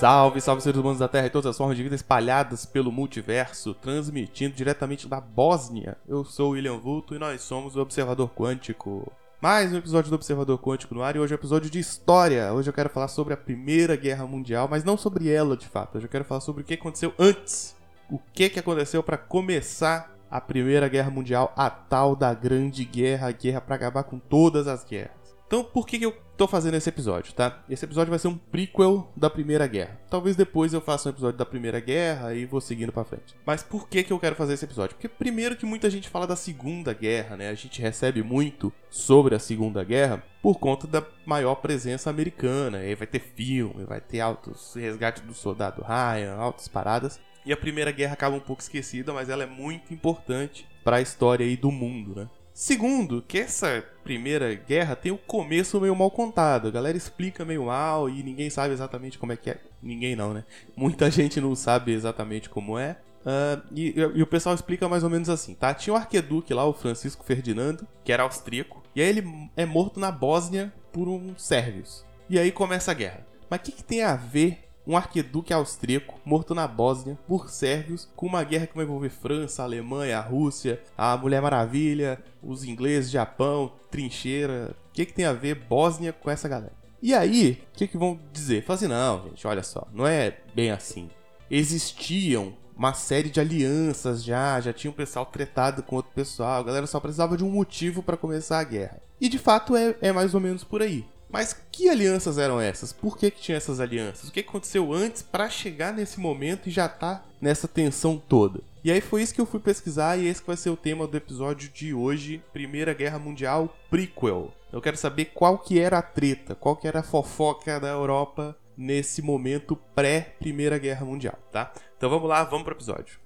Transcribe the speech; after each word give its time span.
Salve, 0.00 0.40
salve 0.40 0.62
seres 0.62 0.80
humanos 0.80 0.98
da 0.98 1.08
Terra 1.08 1.26
e 1.26 1.30
todas 1.30 1.50
as 1.50 1.58
formas 1.58 1.76
de 1.76 1.82
vida 1.82 1.94
espalhadas 1.94 2.64
pelo 2.64 2.90
multiverso, 2.90 3.74
transmitindo 3.74 4.56
diretamente 4.56 5.06
da 5.06 5.20
Bósnia. 5.20 5.98
Eu 6.08 6.24
sou 6.24 6.48
o 6.48 6.52
William 6.52 6.78
Vulto 6.78 7.14
e 7.14 7.18
nós 7.18 7.42
somos 7.42 7.76
o 7.76 7.82
Observador 7.82 8.30
Quântico. 8.30 9.12
Mais 9.42 9.70
um 9.70 9.76
episódio 9.76 10.08
do 10.08 10.14
Observador 10.14 10.58
Quântico 10.58 10.94
no 10.94 11.02
ar 11.02 11.16
e 11.16 11.18
hoje 11.18 11.34
é 11.34 11.36
um 11.36 11.38
episódio 11.38 11.68
de 11.68 11.78
história. 11.78 12.50
Hoje 12.50 12.70
eu 12.70 12.72
quero 12.72 12.88
falar 12.88 13.08
sobre 13.08 13.34
a 13.34 13.36
Primeira 13.36 13.94
Guerra 13.94 14.26
Mundial, 14.26 14.66
mas 14.70 14.84
não 14.84 14.96
sobre 14.96 15.30
ela 15.30 15.54
de 15.54 15.68
fato. 15.68 15.98
Hoje 15.98 16.06
eu 16.06 16.10
quero 16.10 16.24
falar 16.24 16.40
sobre 16.40 16.62
o 16.62 16.64
que 16.64 16.72
aconteceu 16.72 17.12
antes. 17.18 17.76
O 18.10 18.18
que, 18.32 18.48
que 18.48 18.58
aconteceu 18.58 19.02
para 19.02 19.18
começar 19.18 20.16
a 20.30 20.40
Primeira 20.40 20.88
Guerra 20.88 21.10
Mundial, 21.10 21.52
a 21.54 21.68
tal 21.68 22.16
da 22.16 22.32
Grande 22.32 22.86
Guerra, 22.86 23.28
a 23.28 23.32
guerra 23.32 23.60
para 23.60 23.74
acabar 23.74 24.04
com 24.04 24.18
todas 24.18 24.66
as 24.66 24.82
guerras. 24.82 25.19
Então, 25.50 25.64
por 25.64 25.84
que, 25.84 25.98
que 25.98 26.06
eu 26.06 26.16
tô 26.36 26.46
fazendo 26.46 26.76
esse 26.76 26.88
episódio, 26.88 27.32
tá? 27.32 27.64
Esse 27.68 27.84
episódio 27.84 28.10
vai 28.10 28.20
ser 28.20 28.28
um 28.28 28.36
prequel 28.36 29.12
da 29.16 29.28
Primeira 29.28 29.66
Guerra. 29.66 30.00
Talvez 30.08 30.36
depois 30.36 30.72
eu 30.72 30.80
faça 30.80 31.08
um 31.08 31.12
episódio 31.12 31.36
da 31.36 31.44
Primeira 31.44 31.80
Guerra 31.80 32.32
e 32.32 32.46
vou 32.46 32.60
seguindo 32.60 32.92
para 32.92 33.02
frente. 33.02 33.34
Mas 33.44 33.60
por 33.60 33.88
que, 33.88 34.04
que 34.04 34.12
eu 34.12 34.18
quero 34.20 34.36
fazer 34.36 34.54
esse 34.54 34.64
episódio? 34.64 34.94
Porque 34.94 35.08
primeiro 35.08 35.56
que 35.56 35.66
muita 35.66 35.90
gente 35.90 36.08
fala 36.08 36.24
da 36.24 36.36
Segunda 36.36 36.94
Guerra, 36.94 37.36
né? 37.36 37.48
A 37.48 37.54
gente 37.54 37.82
recebe 37.82 38.22
muito 38.22 38.72
sobre 38.88 39.34
a 39.34 39.40
Segunda 39.40 39.82
Guerra 39.82 40.22
por 40.40 40.60
conta 40.60 40.86
da 40.86 41.04
maior 41.26 41.56
presença 41.56 42.08
americana. 42.10 42.78
aí 42.78 42.94
vai 42.94 43.08
ter 43.08 43.18
filme, 43.18 43.84
vai 43.84 44.00
ter 44.00 44.20
altos 44.20 44.74
resgate 44.76 45.20
do 45.22 45.34
soldado 45.34 45.82
Ryan, 45.82 46.36
altas 46.36 46.68
paradas. 46.68 47.18
E 47.44 47.52
a 47.52 47.56
Primeira 47.56 47.90
Guerra 47.90 48.12
acaba 48.12 48.36
um 48.36 48.40
pouco 48.40 48.62
esquecida, 48.62 49.12
mas 49.12 49.28
ela 49.28 49.42
é 49.42 49.46
muito 49.46 49.92
importante 49.92 50.64
para 50.84 50.98
a 50.98 51.00
história 51.00 51.44
aí 51.44 51.56
do 51.56 51.72
mundo, 51.72 52.14
né? 52.14 52.28
Segundo, 52.52 53.22
que 53.22 53.38
essa 53.38 53.84
primeira 54.02 54.54
guerra 54.54 54.96
tem 54.96 55.12
o 55.12 55.14
um 55.14 55.18
começo 55.18 55.80
meio 55.80 55.94
mal 55.94 56.10
contado. 56.10 56.68
A 56.68 56.70
galera 56.70 56.96
explica 56.96 57.44
meio 57.44 57.66
mal 57.66 58.08
e 58.08 58.22
ninguém 58.22 58.50
sabe 58.50 58.74
exatamente 58.74 59.18
como 59.18 59.32
é 59.32 59.36
que 59.36 59.50
é. 59.50 59.60
Ninguém 59.82 60.16
não, 60.16 60.34
né? 60.34 60.44
Muita 60.76 61.10
gente 61.10 61.40
não 61.40 61.54
sabe 61.54 61.92
exatamente 61.92 62.50
como 62.50 62.78
é. 62.78 62.98
Uh, 63.20 63.62
e, 63.74 63.94
e, 63.96 64.22
o 64.22 64.26
pessoal 64.26 64.54
explica 64.54 64.88
mais 64.88 65.04
ou 65.04 65.10
menos 65.10 65.28
assim, 65.28 65.54
tá? 65.54 65.74
Tinha 65.74 65.92
o 65.92 65.96
arqueduque 65.96 66.54
lá, 66.54 66.64
o 66.64 66.72
Francisco 66.72 67.24
Ferdinando, 67.24 67.86
que 68.02 68.12
era 68.12 68.22
austríaco. 68.22 68.82
E 68.94 69.02
aí 69.02 69.08
ele 69.08 69.50
é 69.56 69.66
morto 69.66 70.00
na 70.00 70.10
Bósnia 70.10 70.72
por 70.90 71.08
um 71.08 71.36
sérvios. 71.36 72.04
E 72.28 72.38
aí 72.38 72.50
começa 72.50 72.90
a 72.90 72.94
guerra. 72.94 73.26
Mas 73.48 73.60
o 73.60 73.62
que, 73.62 73.72
que 73.72 73.84
tem 73.84 74.02
a 74.02 74.16
ver 74.16 74.69
um 74.90 74.96
arqueduque 74.96 75.52
austríaco 75.52 76.18
morto 76.24 76.52
na 76.52 76.66
Bósnia 76.66 77.16
por 77.28 77.48
sérvios, 77.48 78.08
com 78.16 78.26
uma 78.26 78.42
guerra 78.42 78.66
que 78.66 78.74
vai 78.74 78.84
envolver 78.84 79.08
França, 79.08 79.62
Alemanha, 79.62 80.18
a 80.18 80.20
Rússia, 80.20 80.82
a 80.98 81.16
Mulher 81.16 81.40
Maravilha, 81.40 82.20
os 82.42 82.64
ingleses, 82.64 83.08
Japão, 83.08 83.72
trincheira. 83.88 84.74
O 84.88 84.92
que, 84.92 85.06
que 85.06 85.12
tem 85.12 85.24
a 85.24 85.32
ver 85.32 85.54
Bósnia 85.54 86.12
com 86.12 86.28
essa 86.28 86.48
galera? 86.48 86.72
E 87.00 87.14
aí, 87.14 87.62
o 87.72 87.78
que, 87.78 87.86
que 87.86 87.96
vão 87.96 88.18
dizer? 88.32 88.64
Fala 88.64 88.76
assim, 88.76 88.88
não, 88.88 89.28
gente, 89.28 89.46
olha 89.46 89.62
só, 89.62 89.86
não 89.92 90.04
é 90.08 90.38
bem 90.56 90.72
assim. 90.72 91.08
Existiam 91.48 92.52
uma 92.76 92.92
série 92.92 93.30
de 93.30 93.38
alianças 93.38 94.24
já, 94.24 94.60
já 94.60 94.72
tinha 94.72 94.90
um 94.90 94.94
pessoal 94.94 95.24
tretado 95.24 95.84
com 95.84 95.94
outro 95.94 96.10
pessoal, 96.12 96.60
a 96.60 96.64
galera 96.64 96.86
só 96.88 96.98
precisava 96.98 97.36
de 97.36 97.44
um 97.44 97.50
motivo 97.50 98.02
para 98.02 98.16
começar 98.16 98.58
a 98.58 98.64
guerra. 98.64 99.00
E 99.20 99.28
de 99.28 99.38
fato 99.38 99.76
é, 99.76 99.94
é 100.00 100.10
mais 100.10 100.34
ou 100.34 100.40
menos 100.40 100.64
por 100.64 100.82
aí. 100.82 101.06
Mas 101.32 101.56
que 101.70 101.88
alianças 101.88 102.38
eram 102.38 102.60
essas? 102.60 102.92
Por 102.92 103.16
que, 103.16 103.30
que 103.30 103.40
tinha 103.40 103.56
essas 103.56 103.78
alianças? 103.78 104.28
O 104.28 104.32
que 104.32 104.40
aconteceu 104.40 104.92
antes 104.92 105.22
para 105.22 105.48
chegar 105.48 105.92
nesse 105.92 106.18
momento 106.18 106.68
e 106.68 106.72
já 106.72 106.88
tá 106.88 107.24
nessa 107.40 107.68
tensão 107.68 108.18
toda? 108.18 108.60
E 108.82 108.90
aí 108.90 109.00
foi 109.00 109.22
isso 109.22 109.34
que 109.34 109.40
eu 109.40 109.46
fui 109.46 109.60
pesquisar 109.60 110.18
e 110.18 110.26
esse 110.26 110.42
vai 110.44 110.56
ser 110.56 110.70
o 110.70 110.76
tema 110.76 111.06
do 111.06 111.16
episódio 111.16 111.68
de 111.68 111.94
hoje, 111.94 112.42
Primeira 112.52 112.94
Guerra 112.94 113.18
Mundial 113.18 113.74
Prequel. 113.88 114.52
Eu 114.72 114.80
quero 114.80 114.96
saber 114.96 115.26
qual 115.26 115.58
que 115.58 115.78
era 115.78 115.98
a 115.98 116.02
treta, 116.02 116.54
qual 116.54 116.76
que 116.76 116.88
era 116.88 117.00
a 117.00 117.04
fofoca 117.04 117.78
da 117.78 117.88
Europa 117.88 118.56
nesse 118.76 119.20
momento 119.20 119.76
pré 119.94 120.34
Primeira 120.38 120.78
Guerra 120.78 121.04
Mundial, 121.04 121.38
tá? 121.52 121.72
Então 121.96 122.08
vamos 122.08 122.28
lá, 122.28 122.42
vamos 122.44 122.64
pro 122.64 122.74
episódio. 122.74 123.20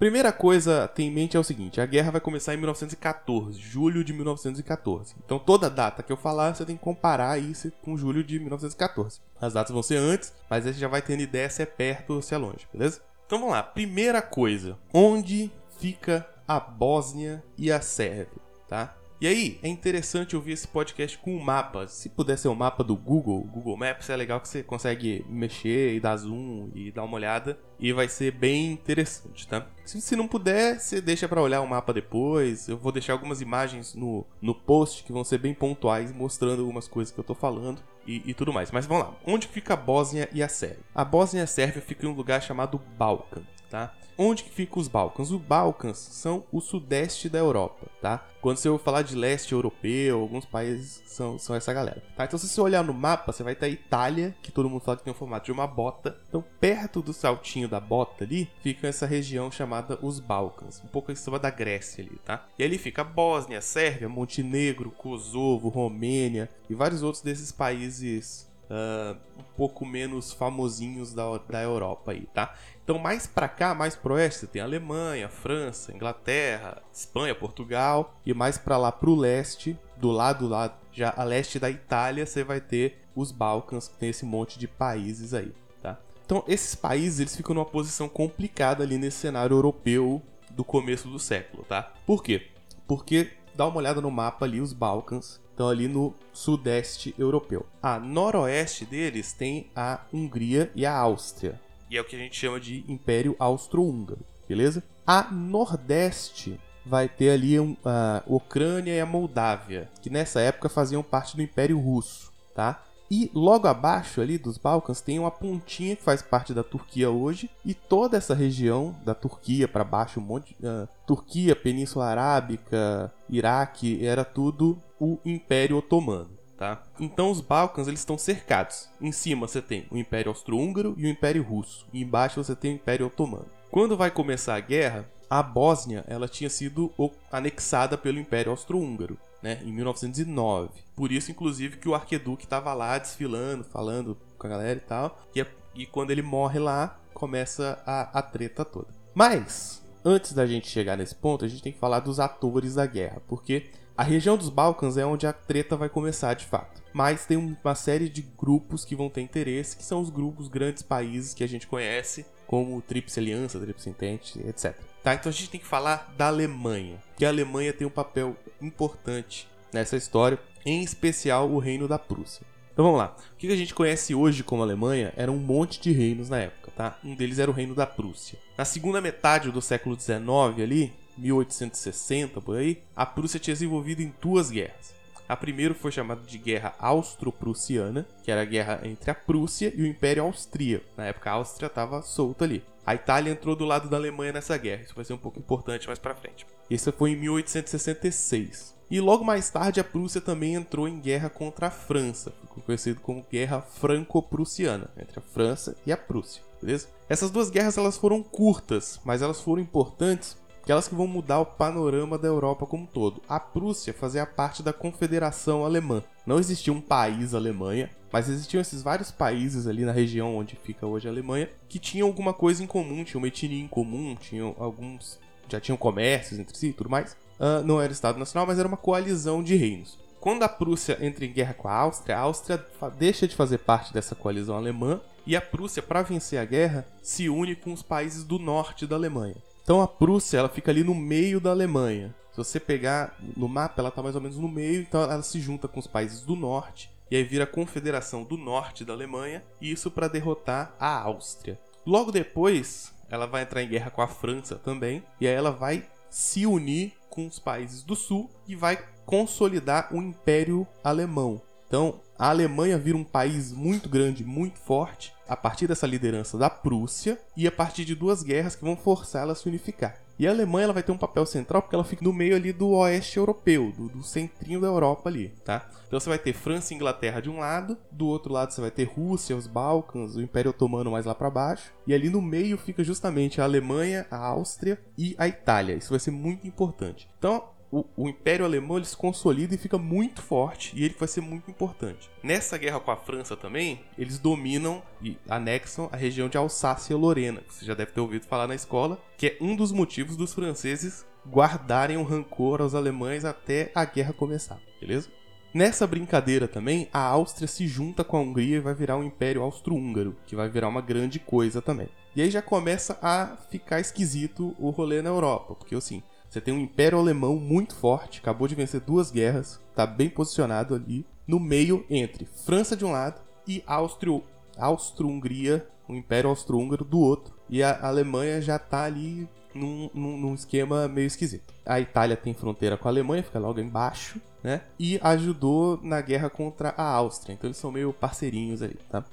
Primeira 0.00 0.32
coisa 0.32 0.84
a 0.84 0.88
ter 0.88 1.02
em 1.02 1.10
mente 1.10 1.36
é 1.36 1.40
o 1.40 1.44
seguinte: 1.44 1.78
a 1.78 1.84
guerra 1.84 2.12
vai 2.12 2.22
começar 2.22 2.54
em 2.54 2.56
1914, 2.56 3.60
julho 3.60 4.02
de 4.02 4.14
1914. 4.14 5.14
Então 5.22 5.38
toda 5.38 5.68
data 5.68 6.02
que 6.02 6.10
eu 6.10 6.16
falar, 6.16 6.54
você 6.54 6.64
tem 6.64 6.74
que 6.74 6.82
comparar 6.82 7.38
isso 7.38 7.70
com 7.82 7.98
julho 7.98 8.24
de 8.24 8.38
1914. 8.38 9.20
As 9.38 9.52
datas 9.52 9.72
vão 9.72 9.82
ser 9.82 9.98
antes, 9.98 10.32
mas 10.48 10.66
aí 10.66 10.72
você 10.72 10.80
já 10.80 10.88
vai 10.88 11.02
tendo 11.02 11.20
ideia 11.20 11.50
se 11.50 11.60
é 11.60 11.66
perto 11.66 12.14
ou 12.14 12.22
se 12.22 12.34
é 12.34 12.38
longe, 12.38 12.66
beleza? 12.72 13.02
Então 13.26 13.38
vamos 13.38 13.52
lá. 13.52 13.62
Primeira 13.62 14.22
coisa: 14.22 14.78
onde 14.90 15.52
fica 15.78 16.26
a 16.48 16.58
Bósnia 16.58 17.44
e 17.58 17.70
a 17.70 17.82
Sérvia, 17.82 18.40
tá? 18.66 18.96
E 19.20 19.26
aí, 19.26 19.60
é 19.62 19.68
interessante 19.68 20.34
ouvir 20.34 20.52
esse 20.52 20.66
podcast 20.66 21.18
com 21.18 21.36
um 21.36 21.44
mapa. 21.44 21.86
Se 21.86 22.08
puder 22.08 22.38
ser 22.38 22.48
o 22.48 22.52
um 22.52 22.54
mapa 22.54 22.82
do 22.82 22.96
Google, 22.96 23.42
Google 23.42 23.76
Maps, 23.76 24.08
é 24.08 24.16
legal 24.16 24.40
que 24.40 24.48
você 24.48 24.62
consegue 24.62 25.26
mexer 25.28 25.94
e 25.94 26.00
dar 26.00 26.16
zoom 26.16 26.70
e 26.74 26.90
dar 26.90 27.04
uma 27.04 27.16
olhada. 27.16 27.58
E 27.78 27.92
vai 27.92 28.08
ser 28.08 28.32
bem 28.32 28.72
interessante, 28.72 29.46
tá? 29.46 29.66
Se, 29.84 30.00
se 30.00 30.16
não 30.16 30.26
puder, 30.26 30.80
você 30.80 31.02
deixa 31.02 31.28
para 31.28 31.42
olhar 31.42 31.60
o 31.60 31.68
mapa 31.68 31.92
depois. 31.92 32.66
Eu 32.66 32.78
vou 32.78 32.90
deixar 32.90 33.12
algumas 33.12 33.42
imagens 33.42 33.94
no, 33.94 34.24
no 34.40 34.54
post 34.54 35.04
que 35.04 35.12
vão 35.12 35.22
ser 35.22 35.36
bem 35.36 35.52
pontuais, 35.52 36.10
mostrando 36.12 36.62
algumas 36.62 36.88
coisas 36.88 37.12
que 37.12 37.20
eu 37.20 37.24
tô 37.24 37.34
falando 37.34 37.82
e, 38.06 38.22
e 38.24 38.32
tudo 38.32 38.54
mais. 38.54 38.70
Mas 38.70 38.86
vamos 38.86 39.04
lá. 39.04 39.14
Onde 39.26 39.46
fica 39.46 39.74
a 39.74 39.76
Bósnia 39.76 40.30
e 40.32 40.42
a 40.42 40.48
Sérvia? 40.48 40.82
A 40.94 41.04
Bósnia 41.04 41.40
e 41.40 41.44
a 41.44 41.46
Sérvia 41.46 41.82
ficam 41.82 42.08
em 42.08 42.12
um 42.14 42.16
lugar 42.16 42.42
chamado 42.42 42.80
Balkan, 42.96 43.42
tá? 43.70 43.94
Onde 44.18 44.44
que 44.44 44.50
ficam 44.50 44.78
os 44.78 44.88
Balcãs? 44.88 45.30
Os 45.30 45.40
Balcãs 45.40 45.96
são 45.96 46.44
o 46.52 46.60
sudeste 46.60 47.26
da 47.26 47.38
Europa, 47.38 47.86
tá? 48.02 48.26
Quando 48.42 48.58
você 48.58 48.78
falar 48.78 49.00
de 49.00 49.14
leste 49.14 49.52
europeu, 49.52 50.20
alguns 50.20 50.44
países 50.44 51.02
são, 51.06 51.38
são 51.38 51.56
essa 51.56 51.72
galera, 51.72 52.02
tá? 52.14 52.24
Então 52.24 52.38
se 52.38 52.46
você 52.46 52.60
olhar 52.60 52.84
no 52.84 52.92
mapa, 52.92 53.32
você 53.32 53.42
vai 53.42 53.54
ter 53.54 53.66
a 53.66 53.68
Itália, 53.70 54.34
que 54.42 54.52
todo 54.52 54.68
mundo 54.68 54.82
fala 54.82 54.98
que 54.98 55.04
tem 55.04 55.12
o 55.12 55.16
formato 55.16 55.46
de 55.46 55.52
uma 55.52 55.66
bota. 55.66 56.18
Então 56.28 56.44
perto 56.60 57.00
do 57.00 57.14
saltinho 57.14 57.68
da 57.68 57.80
bota 57.80 58.24
ali, 58.24 58.50
fica 58.62 58.88
essa 58.88 59.06
região 59.06 59.50
chamada 59.50 59.98
os 60.02 60.20
Balcãs, 60.20 60.82
um 60.84 60.88
pouco 60.88 61.10
em 61.10 61.16
cima 61.16 61.38
da 61.38 61.48
Grécia 61.48 62.04
ali, 62.04 62.18
tá? 62.24 62.46
E 62.58 62.64
ali 62.64 62.76
fica 62.76 63.02
Bósnia, 63.02 63.62
Sérvia, 63.62 64.08
Montenegro, 64.08 64.90
Kosovo, 64.90 65.70
Romênia 65.70 66.48
e 66.68 66.74
vários 66.74 67.02
outros 67.02 67.22
desses 67.22 67.50
países 67.50 68.50
uh, 68.70 69.16
um 69.38 69.42
pouco 69.56 69.84
menos 69.84 70.32
famosinhos 70.32 71.12
da, 71.12 71.38
da 71.38 71.62
Europa 71.62 72.12
aí, 72.12 72.26
tá? 72.32 72.54
Então 72.84 72.98
mais 72.98 73.26
para 73.26 73.48
cá, 73.48 73.74
mais 73.74 73.94
pro 73.94 74.14
oeste, 74.14 74.40
você 74.40 74.46
tem 74.46 74.62
Alemanha, 74.62 75.28
França, 75.28 75.94
Inglaterra, 75.94 76.82
Espanha, 76.92 77.34
Portugal 77.34 78.14
e 78.26 78.34
mais 78.34 78.58
para 78.58 78.76
lá 78.76 78.90
pro 78.90 79.14
leste, 79.14 79.78
do 79.96 80.10
lado 80.10 80.48
lá 80.48 80.76
já 80.92 81.14
a 81.16 81.22
leste 81.22 81.58
da 81.58 81.70
Itália, 81.70 82.26
você 82.26 82.42
vai 82.42 82.60
ter 82.60 82.98
os 83.14 83.30
Balcãs, 83.30 83.88
que 83.88 83.96
tem 83.96 84.10
esse 84.10 84.24
monte 84.24 84.58
de 84.58 84.66
países 84.66 85.34
aí, 85.34 85.52
tá? 85.82 85.98
Então 86.24 86.42
esses 86.48 86.74
países 86.74 87.20
eles 87.20 87.36
ficam 87.36 87.54
numa 87.54 87.64
posição 87.64 88.08
complicada 88.08 88.82
ali 88.82 88.98
nesse 88.98 89.18
cenário 89.18 89.54
europeu 89.54 90.22
do 90.50 90.64
começo 90.64 91.08
do 91.08 91.18
século, 91.18 91.64
tá? 91.64 91.92
Por 92.04 92.22
quê? 92.22 92.48
Porque 92.86 93.30
dá 93.54 93.66
uma 93.66 93.76
olhada 93.76 94.00
no 94.00 94.10
mapa 94.10 94.44
ali, 94.44 94.60
os 94.60 94.72
Balcãs 94.72 95.40
estão 95.50 95.68
ali 95.68 95.86
no 95.86 96.14
sudeste 96.32 97.14
europeu. 97.18 97.66
A 97.82 97.98
noroeste 97.98 98.84
deles 98.86 99.32
tem 99.32 99.70
a 99.76 100.00
Hungria 100.12 100.72
e 100.74 100.86
a 100.86 100.96
Áustria, 100.96 101.60
e 101.90 101.96
é 101.96 102.00
o 102.00 102.04
que 102.04 102.14
a 102.14 102.18
gente 102.18 102.36
chama 102.36 102.60
de 102.60 102.84
Império 102.86 103.34
Austro-Húngaro, 103.38 104.20
beleza? 104.48 104.82
A 105.04 105.28
nordeste 105.30 106.58
vai 106.86 107.08
ter 107.08 107.30
ali 107.30 107.58
um, 107.58 107.76
a 107.84 108.22
Ucrânia 108.26 108.94
e 108.94 109.00
a 109.00 109.06
Moldávia, 109.06 109.90
que 110.00 110.08
nessa 110.08 110.40
época 110.40 110.68
faziam 110.68 111.02
parte 111.02 111.34
do 111.34 111.42
Império 111.42 111.78
Russo, 111.78 112.32
tá? 112.54 112.84
E 113.10 113.28
logo 113.34 113.66
abaixo 113.66 114.20
ali 114.20 114.38
dos 114.38 114.56
Balcãs 114.56 115.00
tem 115.00 115.18
uma 115.18 115.32
pontinha 115.32 115.96
que 115.96 116.02
faz 116.02 116.22
parte 116.22 116.54
da 116.54 116.62
Turquia 116.62 117.10
hoje 117.10 117.50
e 117.64 117.74
toda 117.74 118.16
essa 118.16 118.34
região 118.36 118.94
da 119.04 119.16
Turquia 119.16 119.66
para 119.66 119.82
baixo, 119.82 120.20
um 120.20 120.22
monte, 120.22 120.56
uh, 120.62 120.88
Turquia, 121.04 121.56
Península 121.56 122.06
Arábica, 122.06 123.12
Iraque, 123.28 124.06
era 124.06 124.24
tudo 124.24 124.80
o 125.00 125.18
Império 125.24 125.76
Otomano. 125.76 126.39
Tá? 126.60 126.82
Então 127.00 127.30
os 127.30 127.40
Balcãs 127.40 127.88
eles 127.88 128.00
estão 128.00 128.18
cercados. 128.18 128.90
Em 129.00 129.10
cima 129.12 129.48
você 129.48 129.62
tem 129.62 129.86
o 129.90 129.96
Império 129.96 130.28
Austro-Húngaro 130.28 130.94
e 130.98 131.06
o 131.06 131.08
Império 131.08 131.42
Russo. 131.42 131.86
E 131.90 132.02
embaixo 132.02 132.44
você 132.44 132.54
tem 132.54 132.72
o 132.72 132.74
Império 132.74 133.06
Otomano. 133.06 133.46
Quando 133.70 133.96
vai 133.96 134.10
começar 134.10 134.56
a 134.56 134.60
guerra, 134.60 135.08
a 135.30 135.42
Bósnia 135.42 136.04
ela 136.06 136.28
tinha 136.28 136.50
sido 136.50 136.92
anexada 137.32 137.96
pelo 137.96 138.18
Império 138.18 138.50
Austro-Húngaro. 138.50 139.16
Né, 139.42 139.58
em 139.64 139.72
1909. 139.72 140.82
Por 140.94 141.10
isso, 141.10 141.30
inclusive, 141.30 141.78
que 141.78 141.88
o 141.88 141.94
arqueduque 141.94 142.44
estava 142.44 142.74
lá 142.74 142.98
desfilando, 142.98 143.64
falando 143.64 144.18
com 144.36 144.46
a 144.46 144.50
galera 144.50 144.78
e 144.78 144.82
tal. 144.82 145.18
E, 145.34 145.42
e 145.74 145.86
quando 145.86 146.10
ele 146.10 146.20
morre 146.20 146.58
lá, 146.58 147.00
começa 147.14 147.82
a, 147.86 148.18
a 148.18 148.20
treta 148.20 148.66
toda. 148.66 148.88
Mas, 149.14 149.82
antes 150.04 150.34
da 150.34 150.46
gente 150.46 150.68
chegar 150.68 150.98
nesse 150.98 151.14
ponto, 151.14 151.42
a 151.42 151.48
gente 151.48 151.62
tem 151.62 151.72
que 151.72 151.78
falar 151.78 152.00
dos 152.00 152.20
atores 152.20 152.74
da 152.74 152.84
guerra, 152.84 153.22
porque 153.26 153.70
a 154.00 154.02
região 154.02 154.34
dos 154.34 154.48
Balcãs 154.48 154.96
é 154.96 155.04
onde 155.04 155.26
a 155.26 155.32
treta 155.34 155.76
vai 155.76 155.90
começar 155.90 156.32
de 156.32 156.46
fato. 156.46 156.80
Mas 156.90 157.26
tem 157.26 157.36
uma 157.36 157.74
série 157.74 158.08
de 158.08 158.22
grupos 158.22 158.82
que 158.82 158.96
vão 158.96 159.10
ter 159.10 159.20
interesse, 159.20 159.76
que 159.76 159.84
são 159.84 160.00
os 160.00 160.08
grupos 160.08 160.48
grandes 160.48 160.82
países 160.82 161.34
que 161.34 161.44
a 161.44 161.46
gente 161.46 161.66
conhece, 161.66 162.24
como 162.46 162.80
Tríplice 162.80 163.20
Aliança, 163.20 163.60
Tríplice 163.60 163.90
Entente, 163.90 164.40
etc. 164.48 164.74
Tá, 165.04 165.12
então 165.12 165.28
a 165.28 165.32
gente 165.32 165.50
tem 165.50 165.60
que 165.60 165.66
falar 165.66 166.14
da 166.16 166.28
Alemanha, 166.28 166.96
que 167.14 167.26
a 167.26 167.28
Alemanha 167.28 167.74
tem 167.74 167.86
um 167.86 167.90
papel 167.90 168.34
importante 168.58 169.46
nessa 169.70 169.98
história, 169.98 170.38
em 170.64 170.82
especial 170.82 171.50
o 171.50 171.58
Reino 171.58 171.86
da 171.86 171.98
Prússia. 171.98 172.46
Então 172.72 172.86
vamos 172.86 173.00
lá. 173.00 173.14
O 173.34 173.36
que 173.36 173.52
a 173.52 173.56
gente 173.56 173.74
conhece 173.74 174.14
hoje 174.14 174.42
como 174.42 174.62
Alemanha 174.62 175.12
era 175.14 175.30
um 175.30 175.36
monte 175.36 175.78
de 175.78 175.92
reinos 175.92 176.30
na 176.30 176.38
época, 176.38 176.70
tá? 176.74 176.98
Um 177.04 177.14
deles 177.14 177.38
era 177.38 177.50
o 177.50 177.54
reino 177.54 177.74
da 177.74 177.86
Prússia. 177.86 178.38
Na 178.56 178.64
segunda 178.64 178.98
metade 178.98 179.50
do 179.50 179.60
século 179.60 180.00
XIX 180.00 180.18
ali, 180.62 180.90
1860 181.20 182.40
por 182.40 182.56
aí, 182.56 182.82
a 182.96 183.04
Prússia 183.06 183.40
tinha 183.40 183.54
desenvolvido 183.54 184.02
em 184.02 184.12
duas 184.20 184.50
guerras. 184.50 184.94
A 185.28 185.36
primeira 185.36 185.74
foi 185.74 185.92
chamada 185.92 186.22
de 186.22 186.38
Guerra 186.38 186.74
Austro-Prussiana, 186.78 188.04
que 188.24 188.32
era 188.32 188.42
a 188.42 188.44
guerra 188.44 188.80
entre 188.82 189.12
a 189.12 189.14
Prússia 189.14 189.72
e 189.76 189.82
o 189.82 189.86
Império 189.86 190.24
Austríaco. 190.24 190.86
Na 190.96 191.04
época 191.04 191.30
a 191.30 191.34
Áustria 191.34 191.68
estava 191.68 192.02
solta 192.02 192.44
ali. 192.44 192.64
A 192.84 192.96
Itália 192.96 193.30
entrou 193.30 193.54
do 193.54 193.64
lado 193.64 193.88
da 193.88 193.96
Alemanha 193.96 194.32
nessa 194.32 194.56
guerra, 194.56 194.82
isso 194.82 194.94
vai 194.96 195.04
ser 195.04 195.12
um 195.12 195.18
pouco 195.18 195.38
importante 195.38 195.86
mais 195.86 196.00
para 196.00 196.16
frente. 196.16 196.44
Isso 196.68 196.90
foi 196.90 197.12
em 197.12 197.16
1866. 197.16 198.74
E 198.90 198.98
logo 199.00 199.24
mais 199.24 199.48
tarde 199.48 199.78
a 199.78 199.84
Prússia 199.84 200.20
também 200.20 200.54
entrou 200.54 200.88
em 200.88 200.98
guerra 200.98 201.30
contra 201.30 201.68
a 201.68 201.70
França, 201.70 202.32
conhecido 202.66 203.00
como 203.00 203.24
Guerra 203.30 203.60
Franco-Prussiana, 203.60 204.90
entre 204.98 205.20
a 205.20 205.22
França 205.22 205.76
e 205.86 205.92
a 205.92 205.96
Prússia, 205.96 206.42
beleza? 206.60 206.88
Essas 207.08 207.30
duas 207.30 207.50
guerras 207.50 207.78
elas 207.78 207.96
foram 207.96 208.20
curtas, 208.20 209.00
mas 209.04 209.22
elas 209.22 209.40
foram 209.40 209.62
importantes 209.62 210.36
aquelas 210.62 210.88
que 210.88 210.94
vão 210.94 211.06
mudar 211.06 211.40
o 211.40 211.46
panorama 211.46 212.18
da 212.18 212.28
Europa 212.28 212.66
como 212.66 212.84
um 212.84 212.86
todo. 212.86 213.22
A 213.28 213.40
Prússia 213.40 213.92
fazia 213.92 214.26
parte 214.26 214.62
da 214.62 214.72
Confederação 214.72 215.64
Alemã. 215.64 216.02
Não 216.26 216.38
existia 216.38 216.72
um 216.72 216.80
país 216.80 217.34
Alemanha, 217.34 217.90
mas 218.12 218.28
existiam 218.28 218.60
esses 218.60 218.82
vários 218.82 219.10
países 219.10 219.66
ali 219.66 219.84
na 219.84 219.92
região 219.92 220.36
onde 220.36 220.56
fica 220.56 220.86
hoje 220.86 221.08
a 221.08 221.10
Alemanha 221.10 221.48
que 221.68 221.78
tinham 221.78 222.08
alguma 222.08 222.32
coisa 222.32 222.62
em 222.62 222.66
comum, 222.66 223.04
tinham 223.04 223.20
uma 223.20 223.28
etnia 223.28 223.62
em 223.62 223.68
comum, 223.68 224.16
tinham 224.18 224.54
alguns 224.58 225.18
já 225.48 225.60
tinham 225.60 225.76
comércios 225.76 226.38
entre 226.38 226.56
si 226.56 226.68
e 226.68 226.72
tudo 226.72 226.88
mais. 226.88 227.16
Uh, 227.38 227.64
não 227.64 227.80
era 227.80 227.92
Estado 227.92 228.18
Nacional, 228.18 228.46
mas 228.46 228.58
era 228.58 228.68
uma 228.68 228.76
coalizão 228.76 229.42
de 229.42 229.56
reinos. 229.56 229.98
Quando 230.20 230.42
a 230.42 230.48
Prússia 230.48 230.98
entra 231.00 231.24
em 231.24 231.32
guerra 231.32 231.54
com 231.54 231.66
a 231.66 231.74
Áustria, 231.74 232.16
a 232.16 232.20
Áustria 232.20 232.64
deixa 232.98 233.26
de 233.26 233.34
fazer 233.34 233.58
parte 233.58 233.92
dessa 233.92 234.14
coalizão 234.14 234.56
alemã 234.56 235.00
e 235.26 235.34
a 235.34 235.40
Prússia, 235.40 235.82
para 235.82 236.02
vencer 236.02 236.38
a 236.38 236.44
guerra, 236.44 236.86
se 237.02 237.28
une 237.28 237.56
com 237.56 237.72
os 237.72 237.82
países 237.82 238.22
do 238.22 238.38
norte 238.38 238.86
da 238.86 238.96
Alemanha. 238.96 239.36
Então 239.70 239.80
a 239.80 239.86
Prússia 239.86 240.38
ela 240.38 240.48
fica 240.48 240.72
ali 240.72 240.82
no 240.82 240.96
meio 240.96 241.40
da 241.40 241.50
Alemanha. 241.50 242.12
Se 242.32 242.38
você 242.38 242.58
pegar 242.58 243.16
no 243.36 243.48
mapa, 243.48 243.80
ela 243.80 243.88
está 243.88 244.02
mais 244.02 244.16
ou 244.16 244.20
menos 244.20 244.36
no 244.36 244.48
meio, 244.48 244.80
então 244.80 245.00
ela 245.00 245.22
se 245.22 245.38
junta 245.38 245.68
com 245.68 245.78
os 245.78 245.86
países 245.86 246.22
do 246.22 246.34
norte 246.34 246.90
e 247.08 247.14
aí 247.14 247.22
vira 247.22 247.44
a 247.44 247.46
Confederação 247.46 248.24
do 248.24 248.36
Norte 248.36 248.84
da 248.84 248.92
Alemanha, 248.92 249.44
e 249.60 249.70
isso 249.70 249.88
para 249.88 250.08
derrotar 250.08 250.74
a 250.78 251.00
Áustria. 251.02 251.56
Logo 251.86 252.10
depois, 252.10 252.92
ela 253.08 253.26
vai 253.26 253.42
entrar 253.42 253.62
em 253.62 253.68
guerra 253.68 253.92
com 253.92 254.02
a 254.02 254.08
França 254.08 254.56
também, 254.56 255.04
e 255.20 255.28
aí 255.28 255.34
ela 255.34 255.52
vai 255.52 255.86
se 256.08 256.46
unir 256.46 256.92
com 257.08 257.28
os 257.28 257.38
países 257.38 257.84
do 257.84 257.94
sul 257.94 258.28
e 258.48 258.56
vai 258.56 258.76
consolidar 259.06 259.94
o 259.94 260.02
Império 260.02 260.66
Alemão. 260.82 261.40
Então, 261.70 262.00
a 262.18 262.30
Alemanha 262.30 262.76
vira 262.76 262.98
um 262.98 263.04
país 263.04 263.52
muito 263.52 263.88
grande, 263.88 264.24
muito 264.24 264.58
forte, 264.58 265.14
a 265.28 265.36
partir 265.36 265.68
dessa 265.68 265.86
liderança 265.86 266.36
da 266.36 266.50
Prússia 266.50 267.16
e 267.36 267.46
a 267.46 267.52
partir 267.52 267.84
de 267.84 267.94
duas 267.94 268.24
guerras 268.24 268.56
que 268.56 268.64
vão 268.64 268.76
forçar 268.76 269.22
ela 269.22 269.34
a 269.34 269.36
se 269.36 269.48
unificar. 269.48 270.00
E 270.18 270.26
a 270.26 270.32
Alemanha 270.32 270.64
ela 270.64 270.72
vai 270.72 270.82
ter 270.82 270.90
um 270.90 270.98
papel 270.98 271.24
central 271.24 271.62
porque 271.62 271.76
ela 271.76 271.84
fica 271.84 272.04
no 272.04 272.12
meio 272.12 272.34
ali 272.34 272.52
do 272.52 272.70
oeste 272.70 273.18
europeu, 273.18 273.70
do, 273.70 273.88
do 273.88 274.02
centrinho 274.02 274.60
da 274.60 274.66
Europa 274.66 275.08
ali, 275.08 275.32
tá? 275.44 275.70
Então 275.86 276.00
você 276.00 276.08
vai 276.08 276.18
ter 276.18 276.32
França 276.32 276.74
e 276.74 276.76
Inglaterra 276.76 277.20
de 277.20 277.30
um 277.30 277.38
lado, 277.38 277.78
do 277.92 278.08
outro 278.08 278.32
lado 278.32 278.52
você 278.52 278.60
vai 278.60 278.72
ter 278.72 278.84
Rússia, 278.84 279.36
os 279.36 279.46
Balcãs, 279.46 280.16
o 280.16 280.20
Império 280.20 280.50
Otomano 280.50 280.90
mais 280.90 281.06
lá 281.06 281.14
para 281.14 281.30
baixo, 281.30 281.72
e 281.86 281.94
ali 281.94 282.10
no 282.10 282.20
meio 282.20 282.58
fica 282.58 282.82
justamente 282.82 283.40
a 283.40 283.44
Alemanha, 283.44 284.08
a 284.10 284.18
Áustria 284.18 284.78
e 284.98 285.14
a 285.16 285.28
Itália. 285.28 285.76
Isso 285.76 285.90
vai 285.90 286.00
ser 286.00 286.10
muito 286.10 286.48
importante. 286.48 287.08
Então, 287.16 287.44
o, 287.70 287.84
o, 287.96 288.08
Império 288.08 288.44
Alemão 288.44 288.76
ele 288.76 288.86
se 288.86 288.96
consolida 288.96 289.54
e 289.54 289.58
fica 289.58 289.78
muito 289.78 290.20
forte 290.20 290.72
e 290.74 290.84
ele 290.84 290.96
vai 290.98 291.06
ser 291.06 291.20
muito 291.20 291.50
importante. 291.50 292.10
Nessa 292.22 292.58
guerra 292.58 292.80
com 292.80 292.90
a 292.90 292.96
França 292.96 293.36
também, 293.36 293.80
eles 293.96 294.18
dominam 294.18 294.82
e 295.00 295.16
anexam 295.28 295.88
a 295.92 295.96
região 295.96 296.28
de 296.28 296.36
Alsácia 296.36 296.96
Lorena, 296.96 297.40
que 297.42 297.54
você 297.54 297.64
já 297.64 297.74
deve 297.74 297.92
ter 297.92 298.00
ouvido 298.00 298.26
falar 298.26 298.46
na 298.46 298.54
escola, 298.54 299.00
que 299.16 299.26
é 299.26 299.36
um 299.40 299.54
dos 299.54 299.70
motivos 299.70 300.16
dos 300.16 300.34
franceses 300.34 301.06
guardarem 301.26 301.96
um 301.96 302.02
rancor 302.02 302.60
aos 302.60 302.74
alemães 302.74 303.24
até 303.24 303.70
a 303.74 303.84
guerra 303.84 304.12
começar, 304.12 304.58
beleza? 304.80 305.08
Nessa 305.52 305.84
brincadeira 305.84 306.46
também, 306.46 306.88
a 306.92 307.00
Áustria 307.00 307.48
se 307.48 307.66
junta 307.66 308.04
com 308.04 308.16
a 308.16 308.20
Hungria 308.20 308.58
e 308.58 308.60
vai 308.60 308.72
virar 308.72 308.96
um 308.96 309.02
Império 309.02 309.42
Austro-Húngaro, 309.42 310.16
que 310.24 310.36
vai 310.36 310.48
virar 310.48 310.68
uma 310.68 310.80
grande 310.80 311.18
coisa 311.18 311.60
também. 311.60 311.88
E 312.14 312.22
aí 312.22 312.30
já 312.30 312.40
começa 312.40 312.98
a 313.02 313.36
ficar 313.50 313.80
esquisito 313.80 314.54
o 314.58 314.70
rolê 314.70 315.02
na 315.02 315.10
Europa, 315.10 315.56
porque 315.56 315.74
assim, 315.74 316.04
você 316.30 316.40
tem 316.40 316.54
um 316.54 316.60
Império 316.60 316.96
Alemão 316.96 317.34
muito 317.34 317.74
forte, 317.74 318.20
acabou 318.20 318.46
de 318.46 318.54
vencer 318.54 318.80
duas 318.80 319.10
guerras, 319.10 319.60
está 319.68 319.84
bem 319.84 320.08
posicionado 320.08 320.76
ali 320.76 321.04
no 321.26 321.40
meio 321.40 321.84
entre 321.90 322.24
França 322.24 322.76
de 322.76 322.84
um 322.84 322.92
lado 322.92 323.20
e 323.48 323.64
Áustria-Hungria, 323.66 325.66
o 325.88 325.94
Império 325.94 326.30
Austro-Húngaro 326.30 326.84
do 326.84 327.00
outro. 327.00 327.34
E 327.48 327.64
a 327.64 327.84
Alemanha 327.84 328.40
já 328.40 328.54
está 328.54 328.84
ali 328.84 329.28
num, 329.52 329.90
num, 329.92 330.16
num, 330.18 330.34
esquema 330.34 330.86
meio 330.86 331.08
esquisito. 331.08 331.52
A 331.66 331.80
Itália 331.80 332.16
tem 332.16 332.32
fronteira 332.32 332.76
com 332.76 332.86
a 332.86 332.92
Alemanha, 332.92 333.24
fica 333.24 333.40
logo 333.40 333.58
embaixo, 333.58 334.20
né? 334.40 334.62
E 334.78 335.00
ajudou 335.02 335.80
na 335.82 336.00
guerra 336.00 336.30
contra 336.30 336.72
a 336.76 336.84
Áustria. 336.84 337.34
Então 337.34 337.48
eles 337.48 337.56
são 337.56 337.72
meio 337.72 337.92
parceirinhos 337.92 338.62
ali, 338.62 338.78
tá? 338.88 339.04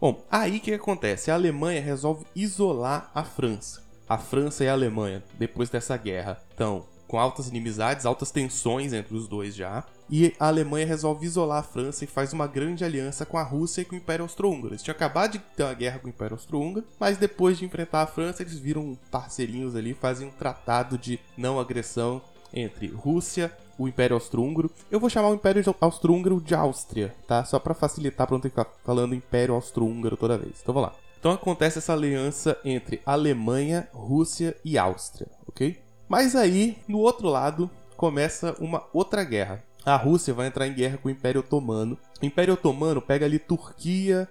Bom, 0.00 0.24
aí 0.30 0.58
o 0.58 0.60
que 0.60 0.72
acontece? 0.72 1.32
A 1.32 1.34
Alemanha 1.34 1.80
resolve 1.80 2.24
isolar 2.36 3.10
a 3.12 3.24
França 3.24 3.89
a 4.10 4.18
França 4.18 4.64
e 4.64 4.68
a 4.68 4.72
Alemanha, 4.72 5.22
depois 5.38 5.70
dessa 5.70 5.96
guerra, 5.96 6.42
estão 6.50 6.84
com 7.06 7.16
altas 7.16 7.46
inimizades, 7.46 8.04
altas 8.04 8.32
tensões 8.32 8.92
entre 8.92 9.16
os 9.16 9.28
dois 9.28 9.54
já. 9.54 9.84
E 10.10 10.34
a 10.40 10.48
Alemanha 10.48 10.84
resolve 10.84 11.24
isolar 11.24 11.60
a 11.60 11.62
França 11.62 12.02
e 12.02 12.08
faz 12.08 12.32
uma 12.32 12.48
grande 12.48 12.84
aliança 12.84 13.24
com 13.24 13.38
a 13.38 13.44
Rússia 13.44 13.82
e 13.82 13.84
com 13.84 13.94
o 13.94 13.98
Império 13.98 14.24
Austro-Húngaro. 14.24 14.74
Eles 14.74 14.82
tinham 14.82 14.96
acabado 14.96 15.32
de 15.34 15.38
ter 15.38 15.62
uma 15.62 15.74
guerra 15.74 16.00
com 16.00 16.08
o 16.08 16.10
Império 16.10 16.34
Austro-Húngaro, 16.34 16.84
mas 16.98 17.18
depois 17.18 17.56
de 17.56 17.64
enfrentar 17.64 18.02
a 18.02 18.06
França, 18.08 18.42
eles 18.42 18.58
viram 18.58 18.98
parceirinhos 19.12 19.76
ali, 19.76 19.94
fazem 19.94 20.26
um 20.26 20.32
tratado 20.32 20.98
de 20.98 21.20
não 21.36 21.60
agressão 21.60 22.20
entre 22.52 22.88
Rússia, 22.88 23.56
o 23.78 23.86
Império 23.86 24.14
Austro-Húngaro. 24.14 24.72
Eu 24.90 24.98
vou 24.98 25.08
chamar 25.08 25.28
o 25.28 25.34
Império 25.34 25.62
Austro-Húngaro 25.80 26.40
de 26.40 26.56
Áustria, 26.56 27.14
tá? 27.28 27.44
Só 27.44 27.60
para 27.60 27.74
facilitar 27.74 28.26
para 28.26 28.34
não 28.34 28.40
ter 28.40 28.50
que 28.50 28.56
ficar 28.56 28.72
falando 28.84 29.14
Império 29.14 29.54
Austro-Húngaro 29.54 30.16
toda 30.16 30.36
vez. 30.36 30.58
Então 30.60 30.74
vamos 30.74 30.90
lá. 30.90 31.09
Então 31.20 31.32
acontece 31.32 31.78
essa 31.78 31.92
aliança 31.92 32.58
entre 32.64 33.02
Alemanha, 33.04 33.86
Rússia 33.92 34.56
e 34.64 34.78
Áustria, 34.78 35.28
ok? 35.46 35.78
Mas 36.08 36.34
aí, 36.34 36.78
no 36.88 36.98
outro 36.98 37.28
lado, 37.28 37.70
começa 37.94 38.56
uma 38.58 38.82
outra 38.92 39.22
guerra. 39.22 39.62
A 39.84 39.96
Rússia 39.96 40.32
vai 40.32 40.46
entrar 40.46 40.66
em 40.66 40.74
guerra 40.74 40.96
com 40.96 41.08
o 41.08 41.10
Império 41.10 41.40
Otomano. 41.40 41.98
O 42.22 42.24
Império 42.24 42.54
Otomano 42.54 43.02
pega 43.02 43.26
ali 43.26 43.38
Turquia, 43.38 44.28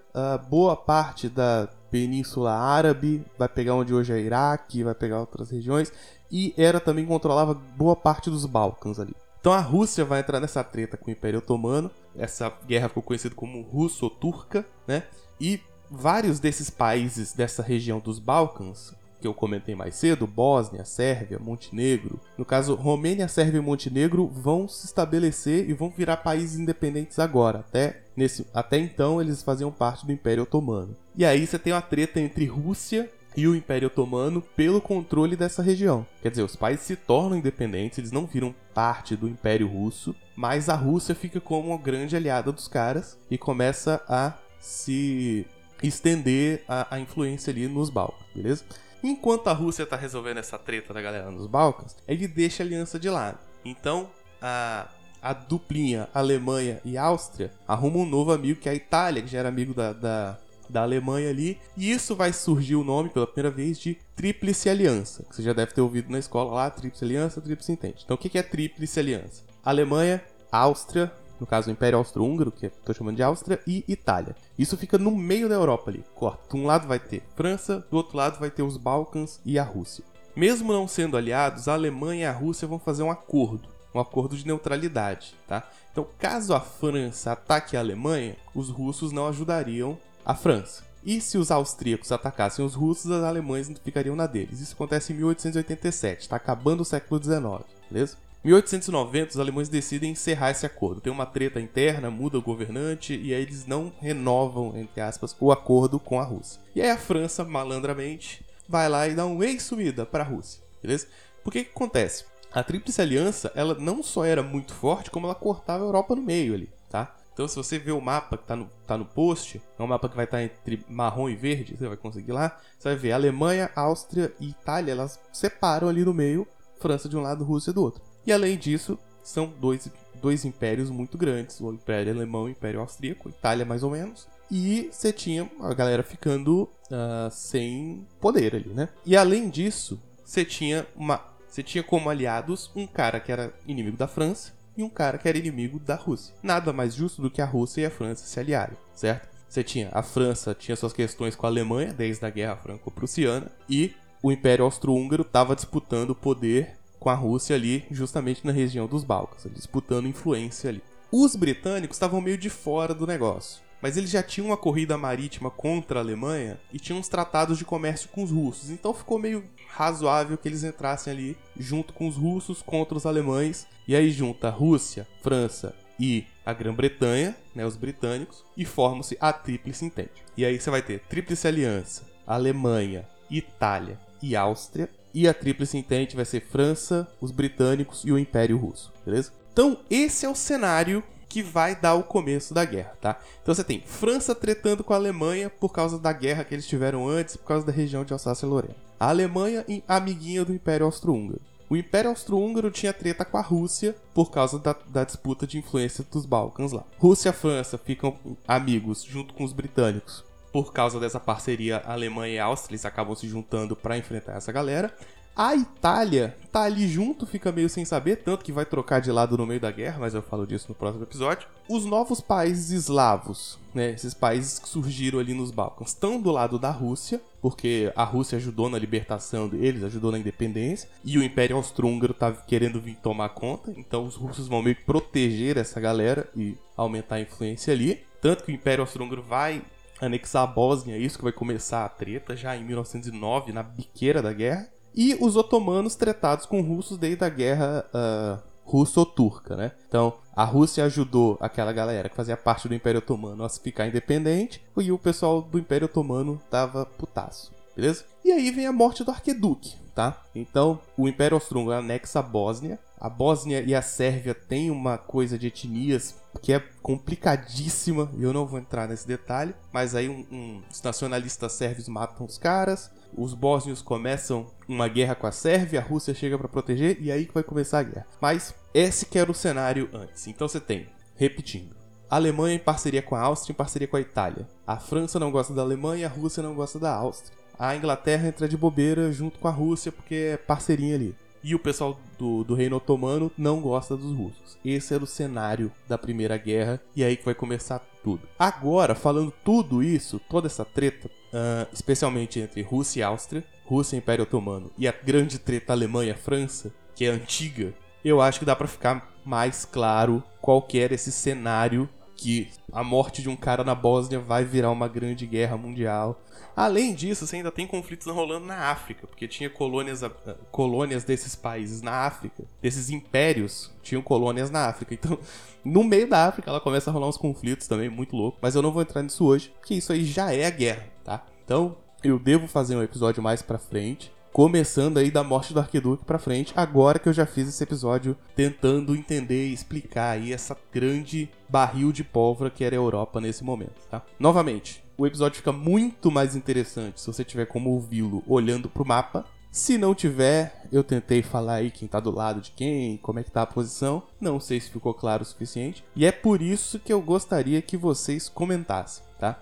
boa 0.49 0.75
parte 0.75 1.29
da 1.29 1.69
Península 1.91 2.53
Árabe, 2.53 3.23
vai 3.37 3.47
pegar 3.47 3.75
onde 3.75 3.93
hoje 3.93 4.11
é 4.11 4.19
Iraque, 4.19 4.83
vai 4.83 4.95
pegar 4.95 5.19
outras 5.19 5.51
regiões, 5.51 5.93
e 6.31 6.53
era 6.57 6.79
também 6.79 7.05
controlava 7.05 7.53
boa 7.53 7.95
parte 7.95 8.29
dos 8.29 8.45
Balcãs 8.45 8.99
ali. 8.99 9.15
Então 9.39 9.53
a 9.53 9.59
Rússia 9.59 10.03
vai 10.03 10.19
entrar 10.19 10.39
nessa 10.39 10.63
treta 10.63 10.97
com 10.97 11.09
o 11.09 11.13
Império 11.13 11.39
Otomano. 11.39 11.89
Essa 12.17 12.51
guerra 12.67 12.89
ficou 12.89 13.03
conhecida 13.03 13.33
como 13.33 13.61
Russo-Turca, 13.61 14.65
né? 14.87 15.03
E 15.39 15.61
vários 15.89 16.39
desses 16.39 16.69
países 16.69 17.33
dessa 17.33 17.63
região 17.63 17.99
dos 17.99 18.19
Balcãs, 18.19 18.93
que 19.19 19.27
eu 19.27 19.33
comentei 19.33 19.75
mais 19.75 19.95
cedo, 19.95 20.25
Bósnia, 20.25 20.85
Sérvia, 20.85 21.39
Montenegro, 21.39 22.19
no 22.37 22.45
caso, 22.45 22.75
Romênia, 22.75 23.27
Sérvia 23.27 23.57
e 23.57 23.61
Montenegro 23.61 24.27
vão 24.27 24.67
se 24.67 24.85
estabelecer 24.85 25.69
e 25.69 25.73
vão 25.73 25.89
virar 25.89 26.17
países 26.17 26.57
independentes 26.57 27.19
agora. 27.19 27.59
Até, 27.59 28.01
nesse, 28.15 28.47
até 28.53 28.77
então 28.77 29.21
eles 29.21 29.43
faziam 29.43 29.71
parte 29.71 30.05
do 30.05 30.11
Império 30.11 30.43
Otomano. 30.43 30.95
E 31.15 31.25
aí 31.25 31.45
você 31.45 31.59
tem 31.59 31.73
uma 31.73 31.81
treta 31.81 32.19
entre 32.19 32.45
Rússia 32.45 33.09
e 33.35 33.47
o 33.47 33.55
Império 33.55 33.87
Otomano 33.87 34.41
pelo 34.41 34.81
controle 34.81 35.35
dessa 35.35 35.61
região. 35.61 36.05
Quer 36.21 36.29
dizer, 36.29 36.43
os 36.43 36.55
países 36.55 36.85
se 36.85 36.95
tornam 36.95 37.37
independentes, 37.37 37.97
eles 37.97 38.11
não 38.11 38.25
viram 38.25 38.55
parte 38.73 39.15
do 39.15 39.27
Império 39.27 39.67
Russo, 39.67 40.15
mas 40.35 40.69
a 40.69 40.75
Rússia 40.75 41.13
fica 41.13 41.41
como 41.41 41.69
uma 41.69 41.77
grande 41.77 42.15
aliada 42.15 42.51
dos 42.51 42.67
caras 42.67 43.17
e 43.29 43.37
começa 43.37 44.01
a 44.07 44.33
se 44.59 45.45
estender 45.81 46.63
a, 46.67 46.95
a 46.95 46.99
influência 46.99 47.51
ali 47.51 47.67
nos 47.67 47.89
Balcãs, 47.89 48.25
beleza? 48.33 48.63
Enquanto 49.03 49.47
a 49.47 49.53
Rússia 49.53 49.85
tá 49.85 49.95
resolvendo 49.95 50.37
essa 50.37 50.57
treta 50.57 50.93
da 50.93 51.01
galera 51.01 51.31
nos 51.31 51.47
Balcãs, 51.47 51.95
ele 52.07 52.27
deixa 52.27 52.63
a 52.63 52.65
aliança 52.65 52.99
de 52.99 53.09
lado. 53.09 53.39
Então, 53.63 54.09
a, 54.41 54.87
a 55.21 55.33
duplinha 55.33 56.09
Alemanha 56.13 56.81
e 56.83 56.97
Áustria 56.97 57.51
arruma 57.67 57.97
um 57.99 58.05
novo 58.05 58.31
amigo 58.31 58.59
que 58.59 58.67
é 58.67 58.73
a 58.73 58.75
Itália, 58.75 59.21
que 59.21 59.29
já 59.29 59.39
era 59.39 59.49
amigo 59.49 59.73
da, 59.73 59.93
da, 59.93 60.37
da 60.69 60.81
Alemanha 60.81 61.29
ali. 61.29 61.57
E 61.77 61.91
isso 61.91 62.15
vai 62.15 62.33
surgir 62.33 62.75
o 62.75 62.83
nome 62.83 63.09
pela 63.09 63.25
primeira 63.25 63.55
vez 63.55 63.79
de 63.79 63.97
Tríplice 64.15 64.69
Aliança, 64.69 65.23
que 65.23 65.35
você 65.35 65.43
já 65.43 65.53
deve 65.53 65.73
ter 65.73 65.81
ouvido 65.81 66.11
na 66.11 66.19
escola 66.19 66.53
lá, 66.53 66.69
Tríplice 66.69 67.03
Aliança, 67.03 67.41
Tríplice 67.41 67.71
Entente. 67.71 68.03
Então, 68.03 68.15
o 68.15 68.17
que 68.17 68.37
é 68.37 68.43
Tríplice 68.43 68.99
Aliança? 68.99 69.43
Alemanha, 69.63 70.21
Áustria, 70.51 71.11
no 71.39 71.47
caso 71.47 71.69
o 71.69 71.71
Império 71.71 71.97
Austro-Húngaro, 71.97 72.51
que 72.51 72.67
estou 72.67 72.93
chamando 72.93 73.15
de 73.15 73.23
Áustria, 73.23 73.59
e 73.65 73.83
Itália. 73.87 74.35
Isso 74.57 74.77
fica 74.77 74.97
no 74.97 75.11
meio 75.11 75.47
da 75.47 75.55
Europa 75.55 75.89
ali, 75.89 76.03
corta. 76.13 76.49
De 76.49 76.61
um 76.61 76.65
lado 76.65 76.87
vai 76.87 76.99
ter 76.99 77.23
França, 77.35 77.85
do 77.89 77.97
outro 77.97 78.17
lado 78.17 78.39
vai 78.39 78.49
ter 78.49 78.63
os 78.63 78.77
Balcãs 78.77 79.39
e 79.45 79.57
a 79.57 79.63
Rússia. 79.63 80.03
mesmo 80.35 80.71
não 80.71 80.87
sendo 80.87 81.17
aliados, 81.17 81.67
a 81.67 81.73
Alemanha 81.73 82.23
e 82.23 82.25
a 82.25 82.31
Rússia 82.31 82.67
vão 82.67 82.79
fazer 82.79 83.03
um 83.03 83.11
acordo, 83.11 83.67
um 83.93 83.99
acordo 83.99 84.37
de 84.37 84.47
neutralidade, 84.47 85.35
tá? 85.47 85.67
Então, 85.91 86.07
caso 86.17 86.53
a 86.53 86.61
França 86.61 87.31
ataque 87.33 87.75
a 87.75 87.79
Alemanha, 87.79 88.37
os 88.53 88.69
russos 88.69 89.11
não 89.11 89.27
ajudariam 89.27 89.97
a 90.25 90.35
França. 90.35 90.83
E 91.03 91.19
se 91.21 91.37
os 91.37 91.49
austríacos 91.49 92.11
atacassem 92.11 92.63
os 92.63 92.75
russos, 92.75 93.05
os 93.05 93.23
alemães 93.23 93.71
ficariam 93.83 94.15
na 94.15 94.27
deles. 94.27 94.59
Isso 94.59 94.75
acontece 94.75 95.13
em 95.13 95.15
1887, 95.15 96.21
está 96.21 96.35
acabando 96.35 96.81
o 96.81 96.85
século 96.85 97.21
XIX, 97.21 97.63
beleza? 97.89 98.17
1890, 98.43 99.31
os 99.31 99.39
alemães 99.39 99.67
decidem 99.67 100.11
encerrar 100.11 100.51
esse 100.51 100.65
acordo. 100.65 101.01
Tem 101.01 101.11
uma 101.11 101.25
treta 101.25 101.59
interna, 101.59 102.09
muda 102.09 102.37
o 102.37 102.41
governante 102.41 103.13
e 103.13 103.33
aí 103.33 103.41
eles 103.41 103.65
não 103.65 103.91
renovam, 103.99 104.77
entre 104.77 105.01
aspas, 105.01 105.35
o 105.39 105.51
acordo 105.51 105.99
com 105.99 106.19
a 106.19 106.23
Rússia. 106.23 106.61
E 106.73 106.81
aí 106.81 106.89
a 106.89 106.97
França, 106.97 107.43
malandramente, 107.43 108.45
vai 108.67 108.87
lá 108.87 109.07
e 109.07 109.15
dá 109.15 109.25
um 109.25 109.43
ex-sumida 109.43 110.05
para 110.05 110.23
a 110.23 110.27
Rússia, 110.27 110.61
beleza? 110.81 111.07
Por 111.43 111.51
que 111.51 111.65
que 111.65 111.71
acontece? 111.71 112.25
A 112.51 112.63
Tríplice 112.63 113.01
Aliança, 113.01 113.51
ela 113.55 113.75
não 113.75 114.01
só 114.01 114.23
era 114.23 114.41
muito 114.41 114.73
forte, 114.73 115.11
como 115.11 115.27
ela 115.27 115.35
cortava 115.35 115.83
a 115.83 115.87
Europa 115.87 116.15
no 116.15 116.21
meio 116.21 116.53
ali, 116.53 116.69
tá? 116.89 117.15
Então, 117.33 117.47
se 117.47 117.55
você 117.55 117.77
vê 117.77 117.91
o 117.91 118.01
mapa 118.01 118.37
que 118.37 118.43
está 118.43 118.55
no, 118.55 118.69
tá 118.85 118.97
no 118.97 119.05
post, 119.05 119.61
é 119.77 119.83
um 119.83 119.87
mapa 119.87 120.09
que 120.09 120.15
vai 120.15 120.25
estar 120.25 120.37
tá 120.37 120.43
entre 120.43 120.83
marrom 120.89 121.29
e 121.29 121.35
verde, 121.35 121.75
você 121.77 121.87
vai 121.87 121.95
conseguir 121.97 122.31
lá, 122.31 122.57
você 122.77 122.89
vai 122.89 122.97
ver 122.97 123.11
Alemanha, 123.11 123.69
Áustria 123.75 124.33
e 124.39 124.49
Itália, 124.49 124.91
elas 124.91 125.19
separam 125.31 125.87
ali 125.87 126.03
no 126.03 126.13
meio, 126.13 126.47
França 126.79 127.07
de 127.07 127.15
um 127.15 127.21
lado, 127.21 127.43
Rússia 127.43 127.71
do 127.71 127.81
outro. 127.81 128.08
E 128.25 128.31
além 128.31 128.57
disso, 128.57 128.97
são 129.23 129.51
dois, 129.59 129.89
dois 130.21 130.45
impérios 130.45 130.89
muito 130.89 131.17
grandes, 131.17 131.59
o 131.61 131.71
Império 131.71 132.13
Alemão 132.13 132.47
e 132.47 132.51
o 132.51 132.51
Império 132.51 132.79
Austríaco, 132.79 133.29
Itália 133.29 133.65
mais 133.65 133.83
ou 133.83 133.91
menos. 133.91 134.27
E 134.51 134.89
você 134.91 135.13
tinha 135.13 135.49
a 135.61 135.73
galera 135.73 136.01
ficando 136.01 136.63
uh, 136.63 137.29
sem 137.31 138.05
poder 138.19 138.55
ali, 138.55 138.69
né? 138.69 138.89
E 139.05 139.15
além 139.15 139.49
disso, 139.49 140.01
você 140.23 140.43
tinha 140.43 140.87
uma 140.95 141.27
você 141.47 141.63
tinha 141.63 141.83
como 141.83 142.09
aliados 142.09 142.69
um 142.75 142.85
cara 142.85 143.19
que 143.19 143.31
era 143.31 143.51
inimigo 143.67 143.97
da 143.97 144.07
França 144.07 144.53
e 144.77 144.83
um 144.83 144.89
cara 144.89 145.17
que 145.17 145.27
era 145.27 145.37
inimigo 145.37 145.79
da 145.79 145.95
Rússia. 145.95 146.33
Nada 146.43 146.71
mais 146.71 146.93
justo 146.93 147.21
do 147.23 147.31
que 147.31 147.41
a 147.41 147.45
Rússia 147.45 147.81
e 147.81 147.85
a 147.85 147.91
França 147.91 148.25
se 148.25 148.39
aliarem, 148.39 148.77
certo? 148.93 149.27
Você 149.47 149.63
tinha 149.63 149.89
a 149.91 150.03
França 150.03 150.53
tinha 150.53 150.75
suas 150.75 150.93
questões 150.93 151.35
com 151.35 151.45
a 151.45 151.49
Alemanha 151.49 151.91
desde 151.91 152.23
a 152.23 152.29
Guerra 152.29 152.55
Franco-Prussiana 152.55 153.51
e 153.67 153.93
o 154.21 154.31
Império 154.31 154.65
Austro-Húngaro 154.65 155.23
estava 155.23 155.55
disputando 155.55 156.11
o 156.11 156.15
poder 156.15 156.78
com 156.99 157.09
a 157.09 157.15
Rússia 157.15 157.55
ali, 157.55 157.85
justamente 157.89 158.45
na 158.45 158.51
região 158.51 158.87
dos 158.87 159.03
Balcãs, 159.03 159.47
disputando 159.53 160.07
influência 160.07 160.69
ali. 160.69 160.81
Os 161.11 161.35
britânicos 161.35 161.95
estavam 161.95 162.21
meio 162.21 162.37
de 162.37 162.49
fora 162.49 162.93
do 162.93 163.07
negócio 163.07 163.61
mas 163.81 163.97
eles 163.97 164.09
já 164.09 164.21
tinham 164.21 164.47
uma 164.47 164.57
corrida 164.57 164.97
marítima 164.97 165.49
contra 165.49 165.99
a 165.99 166.01
Alemanha 166.01 166.59
e 166.71 166.79
tinham 166.79 166.99
uns 166.99 167.07
tratados 167.07 167.57
de 167.57 167.65
comércio 167.65 168.09
com 168.09 168.23
os 168.23 168.31
russos. 168.31 168.69
Então 168.69 168.93
ficou 168.93 169.17
meio 169.17 169.43
razoável 169.69 170.37
que 170.37 170.47
eles 170.47 170.63
entrassem 170.63 171.11
ali 171.13 171.37
junto 171.57 171.93
com 171.93 172.07
os 172.07 172.15
russos 172.15 172.61
contra 172.61 172.97
os 172.97 173.05
alemães. 173.05 173.67
E 173.87 173.95
aí 173.95 174.11
junta 174.11 174.47
a 174.47 174.51
Rússia, 174.51 175.07
França 175.21 175.73
e 175.99 176.25
a 176.45 176.53
Grã-Bretanha, 176.53 177.35
né, 177.53 177.65
os 177.65 177.75
britânicos, 177.75 178.43
e 178.55 178.65
formam-se 178.65 179.17
a 179.19 179.33
Tríplice 179.33 179.85
Entente. 179.85 180.23
E 180.35 180.45
aí 180.45 180.59
você 180.59 180.69
vai 180.69 180.81
ter 180.81 180.99
Tríplice 181.01 181.47
Aliança, 181.47 182.03
Alemanha, 182.25 183.07
Itália 183.29 183.99
e 184.21 184.35
Áustria. 184.35 184.89
E 185.13 185.27
a 185.27 185.33
Tríplice 185.33 185.77
Entente 185.77 186.15
vai 186.15 186.25
ser 186.25 186.41
França, 186.41 187.07
os 187.19 187.31
britânicos 187.31 188.03
e 188.05 188.11
o 188.11 188.19
Império 188.19 188.57
Russo, 188.57 188.93
beleza? 189.05 189.31
Então 189.51 189.79
esse 189.89 190.25
é 190.25 190.29
o 190.29 190.35
cenário 190.35 191.03
que 191.27 191.43
vai 191.43 191.75
dar 191.75 191.93
o 191.93 192.03
começo 192.03 192.53
da 192.53 192.65
guerra, 192.65 192.97
tá? 192.99 193.19
Então 193.41 193.53
você 193.53 193.63
tem 193.63 193.81
França 193.81 194.33
tretando 194.33 194.83
com 194.83 194.93
a 194.93 194.95
Alemanha 194.95 195.49
por 195.49 195.69
causa 195.69 195.99
da 195.99 196.11
guerra 196.11 196.43
que 196.43 196.55
eles 196.55 196.67
tiveram 196.67 197.07
antes, 197.07 197.37
por 197.37 197.45
causa 197.45 197.65
da 197.65 197.71
região 197.71 198.03
de 198.03 198.11
Alsácia-Lorena. 198.11 198.75
A 198.99 199.09
Alemanha 199.09 199.63
amiguinha 199.87 200.43
do 200.43 200.53
Império 200.53 200.85
Austro-Húngaro. 200.85 201.41
O 201.69 201.77
Império 201.77 202.09
Austro-Húngaro 202.09 202.71
tinha 202.71 202.91
treta 202.91 203.23
com 203.23 203.37
a 203.37 203.41
Rússia 203.41 203.95
por 204.11 204.31
causa 204.31 204.57
da, 204.57 204.75
da, 204.87 205.03
disputa 205.03 205.45
de 205.45 205.59
influência 205.59 206.03
dos 206.11 206.25
Balcãs 206.25 206.71
lá. 206.71 206.83
Rússia 206.97 207.29
e 207.29 207.33
França 207.33 207.77
ficam 207.77 208.17
amigos 208.47 209.03
junto 209.03 209.35
com 209.35 209.43
os 209.43 209.53
britânicos. 209.53 210.25
Por 210.51 210.73
causa 210.73 210.99
dessa 210.99 211.19
parceria 211.19 211.81
Alemanha 211.85 212.33
e 212.33 212.39
Áustria, 212.39 212.73
eles 212.73 212.85
acabam 212.85 213.15
se 213.15 213.27
juntando 213.27 213.75
para 213.75 213.97
enfrentar 213.97 214.33
essa 214.33 214.51
galera. 214.51 214.93
A 215.41 215.55
Itália 215.55 216.35
tá 216.51 216.63
ali 216.63 216.85
junto, 216.85 217.25
fica 217.25 217.49
meio 217.49 217.69
sem 217.69 217.85
saber, 217.85 218.17
tanto 218.17 218.43
que 218.43 218.51
vai 218.51 218.65
trocar 218.65 218.99
de 218.99 219.09
lado 219.09 219.37
no 219.37 219.45
meio 219.45 219.59
da 219.59 219.71
guerra, 219.71 219.97
mas 219.97 220.13
eu 220.13 220.21
falo 220.21 220.45
disso 220.45 220.65
no 220.67 220.75
próximo 220.75 221.03
episódio. 221.03 221.47
Os 221.69 221.85
novos 221.85 222.19
países 222.19 222.71
eslavos, 222.71 223.57
né, 223.73 223.91
esses 223.91 224.13
países 224.13 224.59
que 224.59 224.67
surgiram 224.67 225.17
ali 225.17 225.33
nos 225.33 225.49
Balcãs, 225.49 225.91
estão 225.91 226.19
do 226.19 226.29
lado 226.29 226.59
da 226.59 226.71
Rússia, 226.71 227.21
porque 227.41 227.89
a 227.95 228.03
Rússia 228.03 228.35
ajudou 228.35 228.69
na 228.69 228.77
libertação 228.77 229.47
deles, 229.47 229.81
ajudou 229.83 230.11
na 230.11 230.19
independência, 230.19 230.89
e 231.05 231.17
o 231.17 231.23
Império 231.23 231.55
Austro-Húngaro 231.55 232.13
tá 232.13 232.33
querendo 232.33 232.81
vir 232.81 232.97
tomar 232.97 233.29
conta, 233.29 233.73
então 233.77 234.05
os 234.05 234.15
russos 234.15 234.49
vão 234.49 234.61
meio 234.61 234.75
que 234.75 234.83
proteger 234.83 235.55
essa 235.55 235.79
galera 235.79 236.27
e 236.35 236.57
aumentar 236.75 237.15
a 237.15 237.21
influência 237.21 237.73
ali. 237.73 238.03
Tanto 238.21 238.43
que 238.43 238.51
o 238.51 238.55
Império 238.55 238.81
Austro-Húngaro 238.81 239.23
vai 239.23 239.61
anexar 240.01 240.43
a 240.43 240.47
Bósnia, 240.47 240.97
isso 240.97 241.17
que 241.17 241.23
vai 241.23 241.33
começar 241.33 241.85
a 241.85 241.89
treta 241.89 242.35
já 242.35 242.55
em 242.55 242.63
1909, 242.63 243.51
na 243.51 243.63
biqueira 243.63 244.21
da 244.21 244.33
guerra 244.33 244.69
e 244.95 245.15
os 245.19 245.35
otomanos 245.35 245.95
tretados 245.95 246.45
com 246.45 246.61
russos 246.61 246.97
desde 246.97 247.23
a 247.23 247.29
guerra 247.29 247.85
uh, 247.93 248.49
russo-turca, 248.63 249.55
né? 249.55 249.71
Então, 249.87 250.13
a 250.35 250.43
Rússia 250.43 250.85
ajudou 250.85 251.37
aquela 251.39 251.73
galera 251.73 252.09
que 252.09 252.15
fazia 252.15 252.37
parte 252.37 252.67
do 252.67 252.73
Império 252.73 252.99
Otomano 252.99 253.43
a 253.43 253.49
ficar 253.49 253.87
independente, 253.87 254.61
e 254.77 254.91
o 254.91 254.97
pessoal 254.97 255.41
do 255.41 255.59
Império 255.59 255.85
Otomano 255.85 256.41
tava 256.49 256.85
putaço, 256.85 257.51
beleza? 257.75 258.05
E 258.23 258.31
aí 258.31 258.51
vem 258.51 258.67
a 258.67 258.73
morte 258.73 259.03
do 259.03 259.11
arqueduque, 259.11 259.75
tá? 259.99 260.23
Então, 260.33 260.79
o 260.95 261.09
Império 261.09 261.35
Austro-Húngaro 261.35 261.83
anexa 261.83 262.19
a 262.19 262.21
Bósnia. 262.21 262.79
A 262.97 263.09
Bósnia 263.09 263.59
e 263.59 263.75
a 263.75 263.81
Sérvia 263.81 264.33
têm 264.33 264.71
uma 264.71 264.97
coisa 264.97 265.37
de 265.37 265.47
etnias 265.47 266.15
que 266.41 266.53
é 266.53 266.63
complicadíssima, 266.81 268.09
e 268.17 268.23
eu 268.23 268.31
não 268.31 268.45
vou 268.45 268.59
entrar 268.59 268.87
nesse 268.87 269.05
detalhe, 269.05 269.53
mas 269.73 269.95
aí 269.95 270.07
um, 270.07 270.25
um, 270.31 270.61
os 270.71 270.81
nacionalistas 270.81 271.51
sérvios 271.51 271.89
matam 271.89 272.25
os 272.25 272.37
caras, 272.37 272.89
os 273.13 273.33
bósnios 273.33 273.81
começam 273.81 274.47
uma 274.69 274.87
guerra 274.87 275.15
com 275.15 275.27
a 275.27 275.33
Sérvia, 275.33 275.81
a 275.81 275.83
Rússia 275.83 276.13
chega 276.13 276.37
para 276.37 276.47
proteger 276.47 276.97
e 277.01 277.11
aí 277.11 277.25
que 277.25 277.33
vai 277.33 277.43
começar 277.43 277.79
a 277.79 277.83
guerra. 277.83 278.07
Mas 278.21 278.53
esse 278.73 279.05
que 279.05 279.19
era 279.19 279.29
o 279.29 279.35
cenário 279.35 279.89
antes. 279.91 280.27
Então 280.27 280.47
você 280.47 280.61
tem, 280.61 280.87
repetindo, 281.15 281.75
a 282.09 282.15
Alemanha 282.15 282.55
em 282.55 282.59
parceria 282.59 283.01
com 283.01 283.15
a 283.15 283.21
Áustria, 283.21 283.53
em 283.53 283.57
parceria 283.57 283.87
com 283.87 283.97
a 283.97 284.01
Itália. 284.01 284.47
A 284.65 284.77
França 284.77 285.19
não 285.19 285.31
gosta 285.31 285.53
da 285.53 285.61
Alemanha, 285.61 286.07
a 286.07 286.09
Rússia 286.09 286.43
não 286.43 286.53
gosta 286.53 286.79
da 286.79 286.93
Áustria. 286.93 287.37
A 287.59 287.75
Inglaterra 287.75 288.29
entra 288.29 288.47
de 288.47 288.55
bobeira 288.55 289.11
junto 289.11 289.37
com 289.37 289.47
a 289.49 289.51
Rússia 289.51 289.91
porque 289.91 290.15
é 290.15 290.37
parceirinha 290.37 290.95
ali. 290.95 291.13
E 291.43 291.53
o 291.53 291.59
pessoal 291.59 291.99
do, 292.17 292.41
do 292.45 292.53
Reino 292.55 292.77
Otomano 292.77 293.29
não 293.37 293.59
gosta 293.59 293.97
dos 293.97 294.15
russos. 294.15 294.57
Esse 294.63 294.93
era 294.93 295.03
o 295.03 295.07
cenário 295.07 295.69
da 295.85 295.97
Primeira 295.97 296.37
Guerra 296.37 296.81
e 296.95 297.03
é 297.03 297.07
aí 297.07 297.17
que 297.17 297.25
vai 297.25 297.35
começar 297.35 297.79
tudo. 298.01 298.27
Agora, 298.39 298.95
falando 298.95 299.33
tudo 299.43 299.83
isso, 299.83 300.21
toda 300.29 300.47
essa 300.47 300.63
treta, 300.63 301.07
uh, 301.07 301.67
especialmente 301.73 302.39
entre 302.39 302.61
Rússia 302.61 303.01
e 303.01 303.03
Áustria, 303.03 303.43
Rússia 303.65 303.97
e 303.97 303.99
Império 303.99 304.23
Otomano, 304.23 304.71
e 304.77 304.87
a 304.87 304.93
grande 304.93 305.37
treta 305.37 305.73
Alemanha-França, 305.73 306.73
que 306.95 307.05
é 307.05 307.09
antiga, 307.09 307.73
eu 308.03 308.21
acho 308.21 308.39
que 308.39 308.45
dá 308.45 308.55
para 308.55 308.67
ficar 308.67 309.13
mais 309.25 309.65
claro 309.65 310.23
qual 310.41 310.61
que 310.61 310.79
era 310.79 310.93
esse 310.93 311.11
cenário 311.11 311.89
que 312.19 312.49
a 312.73 312.83
morte 312.83 313.21
de 313.21 313.29
um 313.29 313.35
cara 313.35 313.63
na 313.63 313.73
Bósnia 313.73 314.19
vai 314.19 314.43
virar 314.43 314.71
uma 314.71 314.89
grande 314.89 315.25
guerra 315.25 315.55
mundial. 315.55 316.21
Além 316.53 316.93
disso, 316.93 317.25
você 317.25 317.37
ainda 317.37 317.51
tem 317.51 317.65
conflitos 317.65 318.07
rolando 318.07 318.45
na 318.45 318.69
África, 318.69 319.07
porque 319.07 319.25
tinha 319.25 319.49
colônias, 319.49 320.03
ah, 320.03 320.11
colônias 320.51 321.05
desses 321.05 321.33
países 321.33 321.81
na 321.81 322.05
África, 322.05 322.43
desses 322.61 322.89
impérios 322.89 323.71
tinham 323.81 324.01
colônias 324.01 324.51
na 324.51 324.67
África. 324.67 324.93
Então, 324.93 325.17
no 325.63 325.83
meio 325.83 326.09
da 326.09 326.27
África, 326.27 326.49
ela 326.49 326.59
começa 326.59 326.89
a 326.89 326.93
rolar 326.93 327.07
uns 327.07 327.17
conflitos 327.17 327.67
também, 327.67 327.89
muito 327.89 328.15
louco. 328.15 328.37
Mas 328.41 328.53
eu 328.53 328.61
não 328.61 328.71
vou 328.71 328.81
entrar 328.81 329.01
nisso 329.01 329.25
hoje, 329.25 329.53
porque 329.57 329.75
isso 329.75 329.93
aí 329.93 330.03
já 330.03 330.33
é 330.33 330.45
a 330.45 330.49
guerra, 330.49 330.85
tá? 331.05 331.25
Então, 331.45 331.77
eu 332.03 332.19
devo 332.19 332.47
fazer 332.47 332.75
um 332.75 332.83
episódio 332.83 333.23
mais 333.23 333.41
pra 333.41 333.57
frente 333.57 334.11
começando 334.39 334.99
aí 334.99 335.11
da 335.11 335.21
morte 335.21 335.53
do 335.53 335.59
Arquiduque 335.59 336.05
para 336.05 336.17
frente, 336.17 336.53
agora 336.55 336.97
que 336.97 337.09
eu 337.09 337.11
já 337.11 337.25
fiz 337.25 337.49
esse 337.49 337.61
episódio 337.61 338.15
tentando 338.37 338.95
entender 338.95 339.49
e 339.49 339.53
explicar 339.53 340.11
aí 340.11 340.31
essa 340.31 340.55
grande 340.71 341.29
barril 341.49 341.91
de 341.91 342.05
pólvora 342.05 342.49
que 342.49 342.63
era 342.63 342.73
a 342.73 342.77
Europa 342.77 343.19
nesse 343.19 343.43
momento, 343.43 343.85
tá? 343.91 344.01
Novamente, 344.17 344.81
o 344.97 345.05
episódio 345.05 345.35
fica 345.35 345.51
muito 345.51 346.09
mais 346.09 346.37
interessante 346.37 347.01
se 347.01 347.07
você 347.07 347.21
tiver 347.25 347.47
como 347.47 347.71
ouvi-lo 347.71 348.23
olhando 348.25 348.69
pro 348.69 348.87
mapa. 348.87 349.25
Se 349.51 349.77
não 349.77 349.93
tiver, 349.93 350.63
eu 350.71 350.85
tentei 350.85 351.21
falar 351.21 351.55
aí 351.55 351.69
quem 351.69 351.85
tá 351.85 351.99
do 351.99 352.09
lado 352.09 352.39
de 352.39 352.51
quem, 352.51 352.95
como 352.95 353.19
é 353.19 353.23
que 353.23 353.31
tá 353.31 353.41
a 353.41 353.45
posição. 353.45 354.03
Não 354.21 354.39
sei 354.39 354.61
se 354.61 354.71
ficou 354.71 354.93
claro 354.93 355.21
o 355.21 355.25
suficiente. 355.25 355.83
E 355.93 356.05
é 356.05 356.13
por 356.13 356.41
isso 356.41 356.79
que 356.79 356.93
eu 356.93 357.01
gostaria 357.01 357.61
que 357.61 357.75
vocês 357.75 358.29
comentassem, 358.29 359.03
tá? 359.19 359.37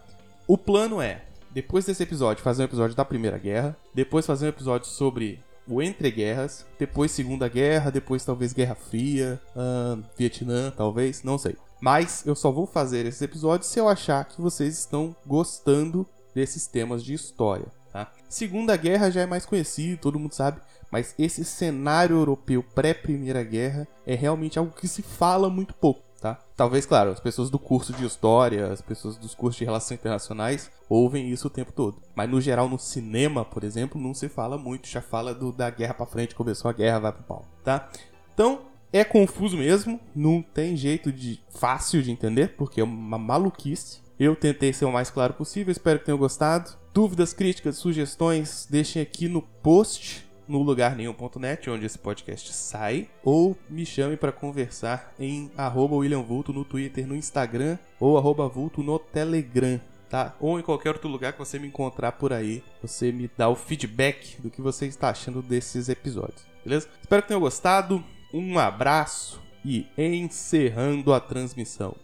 O 0.47 0.57
plano 0.57 0.99
é 0.99 1.26
depois 1.51 1.85
desse 1.85 2.03
episódio, 2.03 2.43
fazer 2.43 2.63
um 2.63 2.65
episódio 2.65 2.95
da 2.95 3.05
Primeira 3.05 3.37
Guerra, 3.37 3.77
depois 3.93 4.25
fazer 4.25 4.45
um 4.45 4.49
episódio 4.49 4.87
sobre 4.87 5.39
o 5.67 5.81
Entre 5.81 6.09
Guerras, 6.09 6.65
depois 6.79 7.11
Segunda 7.11 7.47
Guerra, 7.47 7.91
depois 7.91 8.23
talvez 8.23 8.53
Guerra 8.53 8.75
Fria, 8.75 9.41
Vietnã, 10.17 10.71
talvez, 10.71 11.23
não 11.23 11.37
sei. 11.37 11.57
Mas 11.81 12.25
eu 12.25 12.35
só 12.35 12.51
vou 12.51 12.65
fazer 12.65 13.05
esses 13.05 13.21
episódios 13.21 13.69
se 13.69 13.79
eu 13.79 13.87
achar 13.87 14.25
que 14.25 14.41
vocês 14.41 14.77
estão 14.77 15.15
gostando 15.25 16.07
desses 16.33 16.67
temas 16.67 17.03
de 17.03 17.13
história. 17.13 17.67
Tá? 17.91 18.11
Segunda 18.29 18.75
Guerra 18.77 19.11
já 19.11 19.21
é 19.21 19.25
mais 19.25 19.45
conhecido, 19.45 19.99
todo 19.99 20.19
mundo 20.19 20.33
sabe. 20.33 20.61
Mas 20.89 21.13
esse 21.19 21.43
cenário 21.43 22.15
europeu 22.15 22.63
pré-Primeira 22.63 23.43
Guerra 23.43 23.87
é 24.05 24.15
realmente 24.15 24.57
algo 24.57 24.73
que 24.73 24.87
se 24.87 25.01
fala 25.01 25.49
muito 25.49 25.73
pouco. 25.73 26.06
Talvez, 26.57 26.87
claro, 26.87 27.11
as 27.11 27.19
pessoas 27.19 27.51
do 27.51 27.59
curso 27.59 27.93
de 27.93 28.03
História, 28.03 28.71
as 28.71 28.81
pessoas 28.81 29.15
dos 29.15 29.35
cursos 29.35 29.59
de 29.59 29.63
Relações 29.63 29.99
Internacionais 29.99 30.71
ouvem 30.89 31.29
isso 31.29 31.45
o 31.45 31.51
tempo 31.51 31.71
todo. 31.71 32.01
Mas 32.15 32.27
no 32.27 32.41
geral, 32.41 32.67
no 32.67 32.79
cinema, 32.79 33.45
por 33.45 33.63
exemplo, 33.63 34.01
não 34.01 34.11
se 34.11 34.27
fala 34.27 34.57
muito, 34.57 34.87
já 34.87 34.99
fala 34.99 35.35
do, 35.35 35.51
da 35.51 35.69
guerra 35.69 35.93
pra 35.93 36.07
frente, 36.07 36.33
começou 36.33 36.67
a 36.67 36.73
guerra, 36.73 36.97
vai 36.97 37.11
pro 37.11 37.21
pau, 37.21 37.45
tá? 37.63 37.87
Então, 38.33 38.61
é 38.91 39.03
confuso 39.03 39.55
mesmo, 39.55 39.99
não 40.15 40.41
tem 40.41 40.75
jeito 40.75 41.11
de 41.11 41.39
fácil 41.51 42.01
de 42.01 42.09
entender, 42.09 42.55
porque 42.57 42.81
é 42.81 42.83
uma 42.83 43.19
maluquice. 43.19 44.01
Eu 44.19 44.35
tentei 44.35 44.73
ser 44.73 44.85
o 44.85 44.91
mais 44.91 45.11
claro 45.11 45.35
possível, 45.35 45.71
espero 45.71 45.99
que 45.99 46.05
tenham 46.05 46.17
gostado. 46.17 46.71
Dúvidas, 46.91 47.33
críticas, 47.33 47.77
sugestões, 47.77 48.67
deixem 48.67 48.99
aqui 48.99 49.27
no 49.27 49.43
post 49.43 50.26
no 50.47 50.61
lugarnenhum.net, 50.61 51.69
onde 51.69 51.85
esse 51.85 51.97
podcast 51.97 52.53
sai, 52.53 53.09
ou 53.23 53.57
me 53.69 53.85
chame 53.85 54.17
para 54.17 54.31
conversar 54.31 55.13
em 55.19 55.51
arroba 55.57 55.95
William 55.95 56.21
Vulto 56.21 56.53
no 56.53 56.63
Twitter, 56.63 57.07
no 57.07 57.15
Instagram, 57.15 57.77
ou 57.99 58.17
Vulto 58.49 58.81
no 58.81 58.97
Telegram, 58.97 59.79
tá? 60.09 60.35
Ou 60.39 60.59
em 60.59 60.63
qualquer 60.63 60.89
outro 60.89 61.09
lugar 61.09 61.33
que 61.33 61.39
você 61.39 61.59
me 61.59 61.67
encontrar 61.67 62.13
por 62.13 62.31
aí, 62.31 62.63
você 62.81 63.11
me 63.11 63.29
dá 63.37 63.49
o 63.49 63.55
feedback 63.55 64.41
do 64.41 64.49
que 64.49 64.61
você 64.61 64.85
está 64.85 65.09
achando 65.09 65.41
desses 65.41 65.89
episódios, 65.89 66.45
beleza? 66.63 66.87
Espero 67.01 67.21
que 67.21 67.27
tenham 67.27 67.41
gostado, 67.41 68.03
um 68.33 68.57
abraço 68.57 69.41
e 69.63 69.85
encerrando 69.97 71.13
a 71.13 71.19
transmissão. 71.19 71.95